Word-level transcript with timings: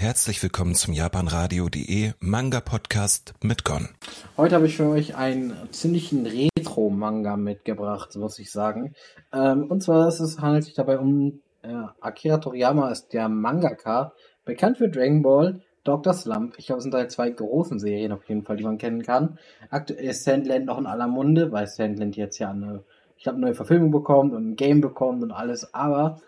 Herzlich 0.00 0.42
willkommen 0.42 0.74
zum 0.74 0.94
japanradio.de 0.94 2.12
Manga 2.20 2.60
Podcast 2.60 3.34
mit 3.42 3.66
Gon. 3.66 3.90
Heute 4.38 4.54
habe 4.54 4.64
ich 4.64 4.78
für 4.78 4.88
euch 4.88 5.14
einen 5.14 5.52
ziemlichen 5.72 6.24
Retro-Manga 6.24 7.36
mitgebracht, 7.36 8.16
muss 8.16 8.38
ich 8.38 8.50
sagen. 8.50 8.94
Ähm, 9.30 9.66
und 9.70 9.82
zwar 9.82 10.08
ist 10.08 10.20
es, 10.20 10.40
handelt 10.40 10.64
sich 10.64 10.72
dabei 10.72 10.98
um 10.98 11.42
äh, 11.60 11.74
Akira 12.00 12.38
Toriyama 12.38 12.90
ist 12.90 13.12
der 13.12 13.28
Mangaka, 13.28 14.14
bekannt 14.46 14.78
für 14.78 14.88
Dragon 14.88 15.20
Ball, 15.20 15.60
Dr. 15.84 16.14
Slump. 16.14 16.54
Ich 16.56 16.68
glaube, 16.68 16.78
es 16.78 16.84
sind 16.84 16.94
da 16.94 17.06
zwei 17.06 17.28
großen 17.28 17.78
Serien 17.78 18.12
auf 18.12 18.26
jeden 18.26 18.44
Fall, 18.44 18.56
die 18.56 18.64
man 18.64 18.78
kennen 18.78 19.02
kann. 19.02 19.38
Aktuell 19.68 20.06
ist 20.06 20.24
Sandland 20.24 20.64
noch 20.64 20.78
in 20.78 20.86
aller 20.86 21.08
Munde, 21.08 21.52
weil 21.52 21.66
Sandland 21.66 22.16
jetzt 22.16 22.38
ja 22.38 22.48
eine, 22.52 22.84
ich 23.18 23.24
glaube, 23.24 23.38
neue 23.38 23.54
Verfilmung 23.54 23.90
bekommt 23.90 24.32
und 24.32 24.52
ein 24.52 24.56
Game 24.56 24.80
bekommt 24.80 25.22
und 25.22 25.30
alles. 25.30 25.74
Aber 25.74 26.22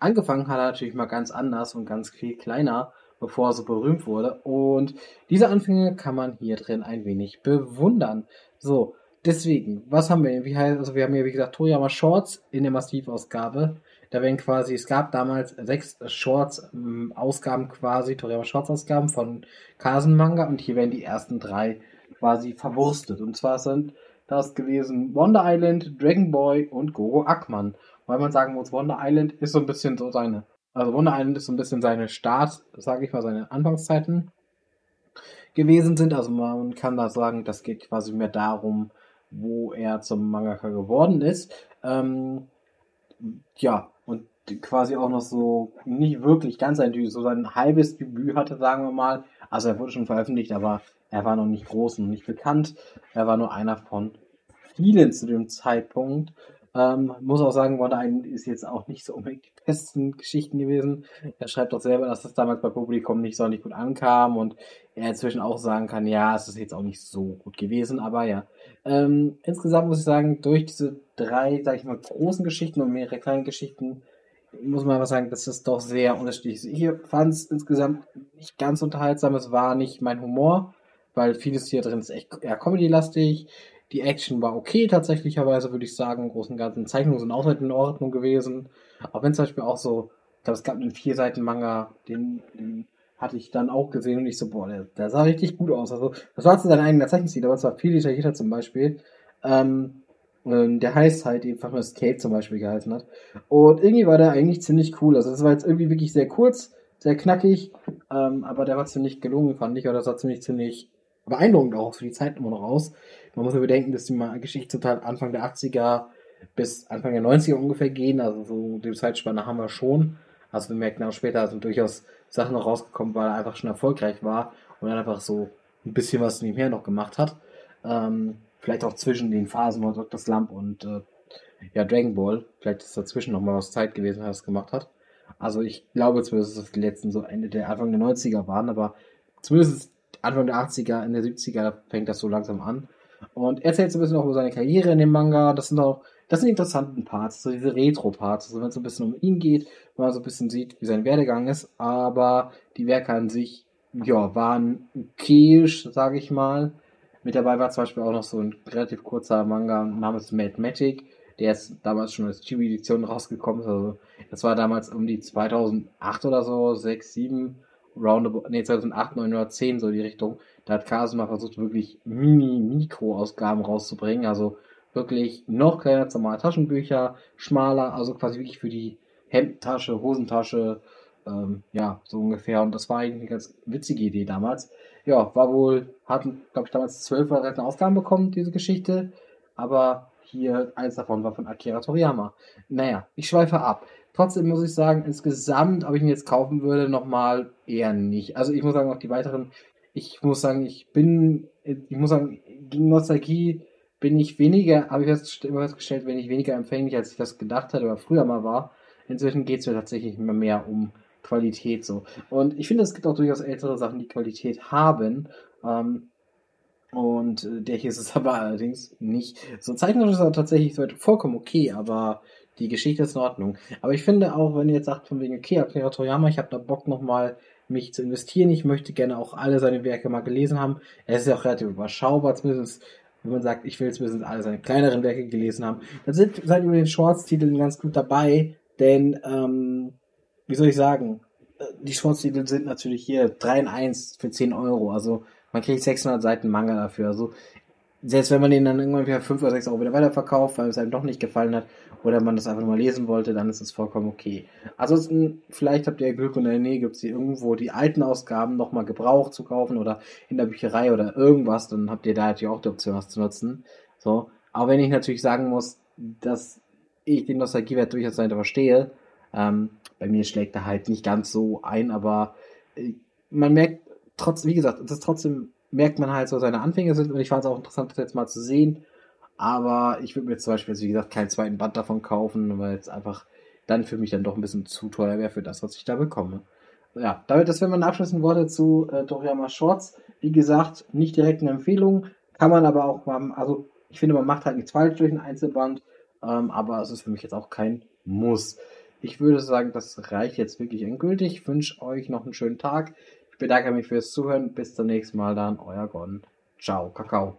angefangen 0.00 0.48
hat 0.48 0.58
er 0.58 0.66
natürlich 0.66 0.94
mal 0.94 1.06
ganz 1.06 1.30
anders 1.30 1.74
und 1.74 1.84
ganz 1.84 2.10
viel 2.10 2.36
kleiner, 2.36 2.92
bevor 3.20 3.50
er 3.50 3.52
so 3.52 3.64
berühmt 3.64 4.06
wurde. 4.06 4.40
Und 4.42 4.94
diese 5.28 5.48
Anfänge 5.48 5.94
kann 5.94 6.14
man 6.14 6.36
hier 6.40 6.56
drin 6.56 6.82
ein 6.82 7.04
wenig 7.04 7.42
bewundern. 7.42 8.26
So, 8.58 8.94
deswegen, 9.24 9.84
was 9.88 10.10
haben 10.10 10.24
wir? 10.24 10.44
Wie 10.44 10.56
heißt, 10.56 10.78
also 10.78 10.94
wir 10.94 11.04
haben 11.04 11.14
hier, 11.14 11.24
wie 11.24 11.32
gesagt, 11.32 11.54
Toriyama 11.54 11.88
Shorts 11.88 12.42
in 12.50 12.62
der 12.62 12.72
Massivausgabe. 12.72 13.76
Da 14.10 14.22
werden 14.22 14.38
quasi, 14.38 14.74
es 14.74 14.86
gab 14.86 15.12
damals 15.12 15.50
sechs 15.50 15.96
Shorts-Ausgaben 16.04 17.68
quasi, 17.68 18.16
Toriyama 18.16 18.44
Shorts-Ausgaben 18.44 19.08
von 19.08 19.46
Kasen 19.78 20.16
Manga 20.16 20.48
und 20.48 20.60
hier 20.60 20.74
werden 20.74 20.90
die 20.90 21.04
ersten 21.04 21.38
drei 21.38 21.80
quasi 22.18 22.54
verwurstet. 22.54 23.20
Und 23.20 23.36
zwar 23.36 23.58
sind 23.58 23.94
das 24.30 24.54
gewesen 24.54 25.14
Wonder 25.14 25.42
Island, 25.44 26.00
Dragon 26.00 26.30
Boy 26.30 26.66
und 26.66 26.92
Gogo 26.92 27.22
Ackman. 27.24 27.74
Weil 28.06 28.18
man 28.18 28.32
sagen 28.32 28.54
muss, 28.54 28.72
Wonder 28.72 28.98
Island 29.00 29.32
ist 29.34 29.52
so 29.52 29.58
ein 29.58 29.66
bisschen 29.66 29.98
so 29.98 30.10
seine, 30.10 30.44
also 30.72 30.92
Wonder 30.92 31.12
Island 31.18 31.36
ist 31.36 31.46
so 31.46 31.52
ein 31.52 31.56
bisschen 31.56 31.82
seine 31.82 32.08
Start, 32.08 32.62
sage 32.76 33.04
ich 33.04 33.12
mal, 33.12 33.22
seine 33.22 33.50
Anfangszeiten 33.50 34.30
gewesen 35.54 35.96
sind. 35.96 36.14
Also 36.14 36.30
man 36.30 36.74
kann 36.74 36.96
da 36.96 37.08
sagen, 37.08 37.44
das 37.44 37.62
geht 37.62 37.88
quasi 37.88 38.12
mehr 38.12 38.28
darum, 38.28 38.90
wo 39.30 39.72
er 39.72 40.00
zum 40.00 40.30
Mangaka 40.30 40.68
geworden 40.68 41.20
ist. 41.22 41.52
Ähm, 41.82 42.48
ja, 43.56 43.90
quasi 44.58 44.96
auch 44.96 45.08
noch 45.08 45.20
so 45.20 45.72
nicht 45.84 46.22
wirklich 46.22 46.58
ganz 46.58 46.80
ein 46.80 46.92
Debüt, 46.92 47.12
so 47.12 47.22
sein 47.22 47.54
halbes 47.54 47.96
Debüt 47.96 48.36
hatte, 48.36 48.56
sagen 48.56 48.84
wir 48.84 48.92
mal. 48.92 49.24
Also 49.48 49.68
er 49.68 49.78
wurde 49.78 49.92
schon 49.92 50.06
veröffentlicht, 50.06 50.52
aber 50.52 50.82
er 51.10 51.24
war 51.24 51.36
noch 51.36 51.46
nicht 51.46 51.66
groß 51.66 51.98
und 51.98 52.08
nicht 52.08 52.26
bekannt. 52.26 52.74
Er 53.14 53.26
war 53.26 53.36
nur 53.36 53.52
einer 53.52 53.76
von 53.76 54.12
vielen 54.74 55.12
zu 55.12 55.26
dem 55.26 55.48
Zeitpunkt. 55.48 56.32
Ähm, 56.72 57.12
muss 57.20 57.40
auch 57.40 57.50
sagen, 57.50 57.80
Wonder 57.80 58.00
Island 58.00 58.26
ist 58.26 58.46
jetzt 58.46 58.64
auch 58.64 58.86
nicht 58.86 59.04
so 59.04 59.14
unbedingt 59.14 59.44
die 59.44 59.50
besten 59.66 60.12
Geschichten 60.16 60.58
gewesen. 60.58 61.04
Er 61.40 61.48
schreibt 61.48 61.72
doch 61.72 61.80
selber, 61.80 62.06
dass 62.06 62.22
das 62.22 62.34
damals 62.34 62.60
bei 62.60 62.68
Publikum 62.68 63.20
nicht 63.20 63.36
so 63.36 63.48
nicht 63.48 63.64
gut 63.64 63.72
ankam 63.72 64.36
und 64.36 64.54
er 64.94 65.08
inzwischen 65.08 65.40
auch 65.40 65.58
sagen 65.58 65.88
kann, 65.88 66.06
ja, 66.06 66.36
es 66.36 66.46
ist 66.46 66.56
jetzt 66.56 66.72
auch 66.72 66.82
nicht 66.82 67.02
so 67.02 67.38
gut 67.42 67.56
gewesen, 67.56 67.98
aber 67.98 68.24
ja. 68.24 68.46
Ähm, 68.84 69.38
insgesamt 69.42 69.88
muss 69.88 69.98
ich 69.98 70.04
sagen, 70.04 70.42
durch 70.42 70.66
diese 70.66 71.00
drei, 71.16 71.60
sag 71.64 71.74
ich 71.74 71.84
mal, 71.84 71.98
großen 71.98 72.44
Geschichten 72.44 72.80
und 72.80 72.92
mehrere 72.92 73.18
kleine 73.18 73.42
Geschichten, 73.42 74.02
muss 74.62 74.84
man 74.84 74.96
aber 74.96 75.06
sagen, 75.06 75.30
das 75.30 75.46
ist 75.46 75.66
doch 75.68 75.80
sehr 75.80 76.18
unterschiedlich. 76.18 76.66
Ich 76.66 76.90
fand 77.08 77.32
es 77.32 77.44
insgesamt 77.44 78.04
nicht 78.36 78.58
ganz 78.58 78.82
unterhaltsam, 78.82 79.34
es 79.34 79.50
war 79.50 79.74
nicht 79.74 80.02
mein 80.02 80.20
Humor, 80.20 80.74
weil 81.14 81.34
vieles 81.34 81.68
hier 81.68 81.82
drin 81.82 82.00
ist 82.00 82.10
echt 82.10 82.28
eher 82.42 82.56
Comedy-lastig. 82.56 83.46
Die 83.92 84.02
Action 84.02 84.40
war 84.40 84.56
okay, 84.56 84.86
tatsächlicherweise 84.86 85.72
würde 85.72 85.84
ich 85.84 85.96
sagen. 85.96 86.24
Im 86.24 86.30
Großen 86.30 86.52
und 86.52 86.58
Ganzen 86.58 86.86
Zeichnungen 86.86 87.18
sind 87.18 87.32
auch 87.32 87.46
halt 87.46 87.60
in 87.60 87.72
Ordnung 87.72 88.10
gewesen. 88.10 88.68
Auch 89.12 89.22
wenn 89.22 89.34
zum 89.34 89.44
Beispiel 89.44 89.64
auch 89.64 89.76
so, 89.76 90.10
ich 90.38 90.44
glaube, 90.44 90.56
es 90.56 90.62
gab 90.62 90.76
einen 90.76 90.92
vier 90.92 91.16
Seiten 91.16 91.42
Manga, 91.42 91.92
den, 92.08 92.42
den 92.54 92.86
hatte 93.18 93.36
ich 93.36 93.50
dann 93.50 93.68
auch 93.68 93.90
gesehen 93.90 94.18
und 94.18 94.26
ich 94.26 94.38
so, 94.38 94.48
boah, 94.48 94.68
der, 94.68 94.84
der 94.96 95.10
sah 95.10 95.22
richtig 95.22 95.58
gut 95.58 95.70
aus. 95.70 95.92
Also, 95.92 96.14
das 96.36 96.44
war 96.44 96.58
zu 96.58 96.68
sein 96.68 96.78
eigener 96.78 97.08
Zeichenstil, 97.08 97.44
aber 97.44 97.54
es 97.54 97.64
war 97.64 97.76
viel 97.76 97.92
detaillierter 97.92 98.32
zum 98.32 98.48
Beispiel. 98.48 98.98
Ähm, 99.42 100.02
der 100.50 100.94
heißt 100.94 101.24
halt 101.24 101.44
einfach 101.44 101.70
nur 101.70 101.80
Escape 101.80 102.16
zum 102.16 102.32
Beispiel 102.32 102.58
geheißen 102.58 102.92
hat. 102.92 103.06
Und 103.48 103.82
irgendwie 103.82 104.06
war 104.06 104.18
der 104.18 104.32
eigentlich 104.32 104.62
ziemlich 104.62 105.00
cool. 105.02 105.16
Also, 105.16 105.30
das 105.30 105.42
war 105.42 105.52
jetzt 105.52 105.64
irgendwie 105.64 105.90
wirklich 105.90 106.12
sehr 106.12 106.28
kurz, 106.28 106.72
sehr 106.98 107.16
knackig, 107.16 107.72
ähm, 108.10 108.44
aber 108.44 108.64
der 108.64 108.76
war 108.76 108.86
ziemlich 108.86 109.20
gelungen, 109.20 109.56
fand 109.56 109.76
ich. 109.78 109.84
Oder 109.84 109.94
das 109.94 110.04
sah 110.04 110.16
ziemlich, 110.16 110.42
ziemlich 110.42 110.88
beeindruckend 111.26 111.74
auch 111.74 111.94
für 111.94 112.04
die 112.04 112.10
Zeit 112.10 112.36
immer 112.36 112.50
noch 112.50 112.62
aus. 112.62 112.92
Man 113.34 113.44
muss 113.44 113.54
bedenken, 113.54 113.92
dass 113.92 114.04
die 114.04 114.18
Geschichte 114.40 114.78
total 114.78 115.00
Anfang 115.00 115.32
der 115.32 115.44
80er 115.44 116.06
bis 116.56 116.86
Anfang 116.88 117.12
der 117.12 117.22
90er 117.22 117.54
ungefähr 117.54 117.90
gehen. 117.90 118.20
Also 118.20 118.44
so 118.44 118.78
die 118.78 118.92
Zeitspanne 118.92 119.46
haben 119.46 119.58
wir 119.58 119.68
schon. 119.68 120.16
Also 120.50 120.70
wir 120.70 120.76
merken 120.76 121.02
auch 121.04 121.12
später 121.12 121.46
sind 121.46 121.64
durchaus 121.64 122.04
Sachen 122.28 122.54
noch 122.54 122.66
rausgekommen, 122.66 123.14
weil 123.14 123.28
er 123.28 123.34
einfach 123.34 123.56
schon 123.56 123.70
erfolgreich 123.70 124.22
war 124.22 124.52
und 124.80 124.88
dann 124.88 124.98
einfach 124.98 125.20
so 125.20 125.50
ein 125.86 125.92
bisschen 125.92 126.20
was 126.20 126.42
nebenher 126.42 126.68
noch 126.68 126.82
gemacht 126.82 127.18
hat. 127.18 127.36
Ähm, 127.84 128.36
vielleicht 128.60 128.84
auch 128.84 128.94
zwischen 128.94 129.30
den 129.30 129.46
Phasen 129.46 129.82
von 129.82 129.94
Dr. 129.94 130.18
Slump 130.18 130.50
und 130.50 130.84
äh, 130.84 131.00
ja, 131.74 131.84
Dragon 131.84 132.14
Ball. 132.14 132.44
Vielleicht 132.60 132.82
ist 132.82 132.96
dazwischen 132.96 133.32
noch 133.32 133.40
mal 133.40 133.56
was 133.56 133.70
Zeit 133.70 133.94
gewesen, 133.94 134.24
es 134.24 134.44
gemacht 134.44 134.72
hat. 134.72 134.88
Also 135.38 135.62
ich 135.62 135.86
glaube 135.92 136.22
zumindest, 136.22 136.58
dass 136.58 136.72
die 136.72 136.80
letzten 136.80 137.10
so 137.10 137.22
Ende 137.22 137.48
der 137.48 137.68
Anfang 137.68 137.90
der 137.92 138.00
90er 138.00 138.46
waren, 138.46 138.68
aber 138.68 138.94
zumindest 139.42 139.92
Anfang 140.22 140.46
der 140.46 140.56
80er, 140.56 141.04
in 141.04 141.12
der 141.12 141.22
70er 141.22 141.74
fängt 141.88 142.08
das 142.08 142.18
so 142.18 142.28
langsam 142.28 142.60
an. 142.60 142.88
Und 143.34 143.60
er 143.60 143.66
erzählt 143.66 143.92
so 143.92 143.98
ein 143.98 144.02
bisschen 144.02 144.16
auch 144.16 144.24
über 144.24 144.34
seine 144.34 144.50
Karriere 144.50 144.92
in 144.92 144.98
dem 144.98 145.10
Manga. 145.10 145.52
Das 145.52 145.68
sind 145.68 145.78
auch, 145.78 146.02
das 146.28 146.40
sind 146.40 146.48
die 146.48 146.52
interessanten 146.52 147.04
Parts, 147.04 147.42
so 147.42 147.50
diese 147.50 147.74
Retro-Parts, 147.74 148.48
also 148.48 148.60
wenn 148.60 148.68
es 148.68 148.74
so 148.74 148.80
ein 148.80 148.82
bisschen 148.82 149.06
um 149.06 149.16
ihn 149.20 149.38
geht, 149.38 149.66
wenn 149.96 150.04
man 150.04 150.12
so 150.12 150.20
ein 150.20 150.24
bisschen 150.24 150.50
sieht, 150.50 150.80
wie 150.80 150.86
sein 150.86 151.04
Werdegang 151.04 151.48
ist. 151.48 151.70
Aber 151.78 152.52
die 152.76 152.86
Werke 152.86 153.12
an 153.12 153.28
sich, 153.28 153.64
ja, 153.92 154.34
waren 154.34 154.88
okayisch, 154.94 155.88
sage 155.90 156.18
ich 156.18 156.30
mal. 156.30 156.72
Mit 157.22 157.34
dabei 157.34 157.58
war 157.58 157.70
zum 157.70 157.82
Beispiel 157.82 158.02
auch 158.02 158.12
noch 158.12 158.22
so 158.22 158.38
ein 158.38 158.56
relativ 158.66 159.04
kurzer 159.04 159.44
Manga 159.44 159.84
namens 159.84 160.32
Mathematic, 160.32 161.04
der 161.38 161.52
ist 161.52 161.76
damals 161.82 162.12
schon 162.12 162.26
als 162.26 162.40
Chibi-Edition 162.40 163.04
rausgekommen. 163.04 163.62
Also, 163.62 163.98
das 164.30 164.44
war 164.44 164.54
damals 164.54 164.90
um 164.90 165.06
die 165.06 165.20
2008 165.20 166.24
oder 166.24 166.42
so, 166.42 166.74
6, 166.74 167.12
7 167.12 167.56
roundabout, 167.96 168.44
nee, 168.48 168.62
2008, 168.62 169.16
9 169.16 169.34
oder 169.34 169.48
10, 169.48 169.80
so 169.80 169.90
die 169.90 170.00
Richtung. 170.00 170.38
Da 170.64 170.74
hat 170.74 170.86
Kasuma 170.86 171.26
versucht, 171.26 171.58
wirklich 171.58 171.98
Mini-Mikro-Ausgaben 172.04 173.64
rauszubringen. 173.64 174.26
Also 174.26 174.56
wirklich 174.92 175.44
noch 175.46 175.80
kleiner 175.80 176.04
als 176.04 176.14
normale 176.14 176.38
Taschenbücher, 176.38 177.16
schmaler, 177.36 177.94
also 177.94 178.14
quasi 178.14 178.38
wirklich 178.38 178.58
für 178.58 178.68
die 178.68 178.98
Hemdtasche, 179.28 180.00
Hosentasche, 180.00 180.80
ähm, 181.26 181.62
ja, 181.72 182.00
so 182.04 182.20
ungefähr. 182.20 182.62
Und 182.62 182.74
das 182.74 182.88
war 182.88 182.98
eigentlich 182.98 183.20
eine 183.20 183.30
ganz 183.30 183.54
witzige 183.66 184.02
Idee 184.02 184.24
damals. 184.24 184.70
Ja, 185.04 185.34
war 185.34 185.52
wohl, 185.52 185.94
hatten, 186.06 186.42
glaube 186.52 186.66
ich, 186.66 186.72
damals 186.72 187.02
zwölf 187.02 187.30
oder 187.30 187.42
13 187.42 187.64
Ausgaben 187.64 187.94
bekommen, 187.94 188.30
diese 188.30 188.50
Geschichte. 188.50 189.12
Aber 189.56 190.10
hier, 190.22 190.72
eins 190.76 190.94
davon 190.94 191.24
war 191.24 191.34
von 191.34 191.46
Akira 191.46 191.80
Toriyama. 191.80 192.34
Naja, 192.68 193.06
ich 193.16 193.28
schweife 193.28 193.60
ab. 193.60 193.86
Trotzdem 194.12 194.48
muss 194.48 194.62
ich 194.62 194.74
sagen, 194.74 195.04
insgesamt, 195.04 195.84
ob 195.84 195.94
ich 195.94 196.02
ihn 196.02 196.08
jetzt 196.08 196.26
kaufen 196.26 196.62
würde, 196.62 196.88
nochmal 196.88 197.50
eher 197.66 197.92
nicht. 197.92 198.36
Also 198.36 198.52
ich 198.52 198.62
muss 198.62 198.74
sagen, 198.74 198.90
auch 198.90 198.98
die 198.98 199.10
weiteren, 199.10 199.52
ich 199.94 200.22
muss 200.22 200.40
sagen, 200.40 200.66
ich 200.66 200.92
bin, 200.92 201.48
ich 201.64 201.96
muss 201.96 202.10
sagen, 202.10 202.40
gegen 202.68 202.88
Nostalgie 202.88 203.62
bin 204.00 204.18
ich 204.18 204.38
weniger, 204.38 204.88
habe 204.88 205.04
ich 205.04 205.10
festgestellt, 205.10 206.06
wenn 206.06 206.18
ich 206.18 206.28
weniger 206.28 206.54
empfänglich, 206.54 206.96
als 206.96 207.12
ich 207.12 207.16
das 207.16 207.38
gedacht 207.38 207.74
hatte 207.74 207.84
oder 207.84 207.96
früher 207.96 208.24
mal 208.24 208.42
war. 208.42 208.72
Inzwischen 209.08 209.44
geht 209.44 209.60
es 209.60 209.66
mir 209.66 209.74
tatsächlich 209.74 210.18
immer 210.18 210.32
mehr 210.32 210.68
um 210.68 210.92
Qualität 211.22 211.84
so. 211.84 212.04
Und 212.28 212.58
ich 212.58 212.68
finde, 212.68 212.82
es 212.82 212.94
gibt 212.94 213.06
auch 213.06 213.14
durchaus 213.14 213.40
ältere 213.40 213.78
Sachen, 213.78 213.98
die 213.98 214.08
Qualität 214.08 214.70
haben. 214.70 215.28
Ähm, 215.64 216.08
und 216.92 217.44
äh, 217.44 217.60
der 217.60 217.76
hier 217.76 217.90
ist 217.90 217.98
es 217.98 218.16
aber 218.16 218.34
allerdings 218.34 218.94
nicht. 218.98 219.38
So 219.60 219.74
zeichnerisch 219.74 220.14
ist 220.14 220.20
er 220.20 220.32
tatsächlich 220.32 220.78
vollkommen 220.98 221.36
okay, 221.36 221.72
aber 221.72 222.22
die 222.58 222.68
Geschichte 222.68 223.04
ist 223.04 223.14
in 223.14 223.22
Ordnung. 223.22 223.58
Aber 223.80 223.94
ich 223.94 224.02
finde 224.02 224.34
auch, 224.34 224.56
wenn 224.56 224.68
ihr 224.68 224.76
jetzt 224.76 224.86
sagt, 224.86 225.08
von 225.08 225.20
wegen, 225.20 225.36
okay, 225.36 225.58
Akira 225.58 225.90
Toriyama, 225.90 226.28
ich 226.28 226.38
habe 226.38 226.48
da 226.50 226.58
Bock 226.58 226.88
nochmal 226.88 227.36
mich 227.68 227.94
zu 227.94 228.02
investieren, 228.02 228.50
ich 228.50 228.64
möchte 228.64 228.92
gerne 228.92 229.16
auch 229.16 229.32
alle 229.34 229.60
seine 229.60 229.84
Werke 229.84 230.08
mal 230.08 230.20
gelesen 230.20 230.58
haben. 230.58 230.80
Er 231.06 231.16
ist 231.16 231.26
ja 231.26 231.36
auch 231.36 231.44
relativ 231.44 231.68
überschaubar, 231.68 232.34
zumindest 232.34 232.82
wenn 233.22 233.32
man 233.32 233.42
sagt, 233.42 233.66
ich 233.66 233.78
will 233.78 233.92
zumindest 233.92 234.24
alle 234.24 234.42
seine 234.42 234.58
kleineren 234.58 235.02
Werke 235.02 235.26
gelesen 235.26 235.64
haben. 235.64 235.80
Dann 236.06 236.14
sind 236.14 236.40
seid 236.44 236.64
über 236.64 236.74
den 236.74 236.86
Shorts-Titeln 236.86 237.56
ganz 237.56 237.78
gut 237.78 237.94
dabei, 237.96 238.56
denn, 238.78 239.20
ähm, 239.24 239.92
wie 240.50 240.54
soll 240.54 240.68
ich 240.68 240.76
sagen, 240.76 241.20
äh, 241.58 241.64
die 241.80 241.94
Shorts-Titel 241.94 242.46
sind 242.46 242.66
natürlich 242.66 243.04
hier 243.04 243.28
3 243.28 243.60
in 243.60 243.68
1 243.68 244.16
für 244.18 244.30
10 244.30 244.52
Euro, 244.52 244.90
also 244.92 245.24
man 245.52 245.62
kriegt 245.62 245.82
600 245.82 246.22
Seiten 246.22 246.48
Manga 246.48 246.74
dafür, 246.74 247.08
also 247.08 247.32
selbst 248.02 248.30
wenn 248.30 248.40
man 248.40 248.50
den 248.50 248.64
dann 248.64 248.78
irgendwann 248.78 249.06
wieder 249.06 249.20
5 249.20 249.42
oder 249.42 249.50
6 249.52 249.68
Euro 249.68 249.80
wieder 249.80 249.92
weiterverkauft, 249.92 250.58
weil 250.58 250.68
es 250.68 250.78
einem 250.78 250.90
doch 250.90 251.02
nicht 251.02 251.20
gefallen 251.20 251.54
hat, 251.54 251.66
oder 252.02 252.22
man 252.22 252.36
das 252.36 252.46
einfach 252.46 252.62
nur 252.62 252.70
mal 252.70 252.78
lesen 252.78 253.08
wollte, 253.08 253.34
dann 253.34 253.50
ist 253.50 253.60
es 253.60 253.72
vollkommen 253.72 254.08
okay. 254.08 254.46
Ansonsten, 254.76 255.42
vielleicht 255.50 255.86
habt 255.86 256.00
ihr 256.00 256.14
Glück 256.14 256.36
und 256.36 256.46
in 256.46 256.50
der 256.50 256.58
Nähe 256.58 256.80
gibt 256.80 256.96
es 256.96 257.04
irgendwo 257.04 257.54
die 257.54 257.70
alten 257.70 258.02
Ausgaben 258.02 258.56
nochmal 258.56 258.84
gebraucht 258.84 259.34
zu 259.34 259.44
kaufen 259.44 259.76
oder 259.76 260.00
in 260.28 260.38
der 260.38 260.46
Bücherei 260.46 260.92
oder 260.92 261.16
irgendwas, 261.16 261.68
dann 261.68 261.90
habt 261.90 262.06
ihr 262.06 262.14
da 262.14 262.28
natürlich 262.28 262.52
auch 262.52 262.62
die 262.62 262.68
Option, 262.68 262.94
was 262.94 263.08
zu 263.08 263.20
nutzen. 263.20 263.64
So. 263.98 264.30
Auch 264.52 264.66
wenn 264.66 264.80
ich 264.80 264.88
natürlich 264.88 265.22
sagen 265.22 265.48
muss, 265.48 265.78
dass 265.96 266.60
ich 267.04 267.26
den 267.26 267.38
Nostalgiewert 267.38 267.92
durchaus 267.92 268.16
dahinter 268.16 268.36
verstehe, 268.36 268.90
ähm, 269.32 269.70
bei 270.00 270.08
mir 270.08 270.24
schlägt 270.24 270.56
er 270.56 270.66
halt 270.66 270.88
nicht 270.88 271.04
ganz 271.04 271.30
so 271.30 271.62
ein, 271.62 271.92
aber 271.92 272.34
man 273.30 273.52
merkt 273.52 273.82
trotzdem, 274.16 274.50
wie 274.50 274.54
gesagt, 274.54 274.80
das 274.90 274.98
trotzdem 274.98 275.50
merkt 275.70 276.00
man 276.00 276.10
halt 276.12 276.28
so 276.28 276.40
seine 276.40 276.60
Anfänge 276.60 276.96
sind 276.96 277.12
und 277.12 277.20
ich 277.20 277.28
fand 277.28 277.44
es 277.44 277.50
auch 277.50 277.56
interessant, 277.56 277.92
das 277.92 277.98
jetzt 277.98 278.14
mal 278.16 278.26
zu 278.26 278.40
sehen. 278.40 278.84
Aber 279.36 280.00
ich 280.02 280.16
würde 280.16 280.28
mir 280.28 280.36
zum 280.36 280.54
Beispiel, 280.54 280.76
wie 280.78 280.88
gesagt, 280.88 281.10
keinen 281.10 281.30
zweiten 281.30 281.56
Band 281.56 281.76
davon 281.76 282.02
kaufen, 282.02 282.58
weil 282.58 282.76
es 282.76 282.88
einfach 282.88 283.24
dann 283.66 283.84
für 283.84 283.96
mich 283.96 284.10
dann 284.10 284.24
doch 284.24 284.34
ein 284.34 284.40
bisschen 284.40 284.66
zu 284.66 284.88
teuer 284.88 285.18
wäre 285.18 285.30
für 285.30 285.42
das, 285.42 285.62
was 285.62 285.76
ich 285.76 285.84
da 285.84 285.94
bekomme. 285.94 286.42
Ja, 286.94 287.24
damit, 287.28 287.48
das 287.48 287.60
wären 287.60 287.70
meine 287.70 287.86
abschließenden 287.86 288.22
Worte 288.22 288.46
zu 288.48 288.88
äh, 288.90 289.04
Toriyama 289.06 289.48
Shorts. 289.48 289.96
Wie 290.20 290.32
gesagt, 290.32 290.86
nicht 290.92 291.16
direkt 291.16 291.40
eine 291.40 291.52
Empfehlung, 291.52 292.06
kann 292.36 292.50
man 292.50 292.66
aber 292.66 292.84
auch 292.84 293.06
mal, 293.06 293.32
also 293.32 293.68
ich 293.90 294.00
finde, 294.00 294.14
man 294.14 294.26
macht 294.26 294.44
halt 294.44 294.56
nichts 294.56 294.72
falsch 294.72 294.98
durch 294.98 295.12
ein 295.12 295.20
Einzelband, 295.20 295.82
ähm, 296.22 296.50
aber 296.50 296.80
es 296.80 296.90
ist 296.90 297.02
für 297.02 297.10
mich 297.10 297.22
jetzt 297.22 297.32
auch 297.32 297.48
kein 297.48 297.84
Muss. 298.04 298.58
Ich 299.02 299.20
würde 299.20 299.40
sagen, 299.40 299.72
das 299.72 300.12
reicht 300.12 300.36
jetzt 300.36 300.60
wirklich 300.60 300.82
endgültig. 300.82 301.32
Ich 301.32 301.48
wünsche 301.48 301.80
euch 301.80 302.08
noch 302.08 302.24
einen 302.24 302.34
schönen 302.34 302.58
Tag. 302.58 302.94
Ich 303.30 303.38
bedanke 303.38 303.70
mich 303.70 303.86
fürs 303.86 304.10
Zuhören. 304.10 304.52
Bis 304.52 304.74
zum 304.74 304.86
nächsten 304.86 305.16
Mal 305.16 305.34
dann. 305.34 305.58
Euer 305.58 305.88
Gon. 305.88 306.22
Ciao, 306.58 306.90
Kakao. 306.90 307.38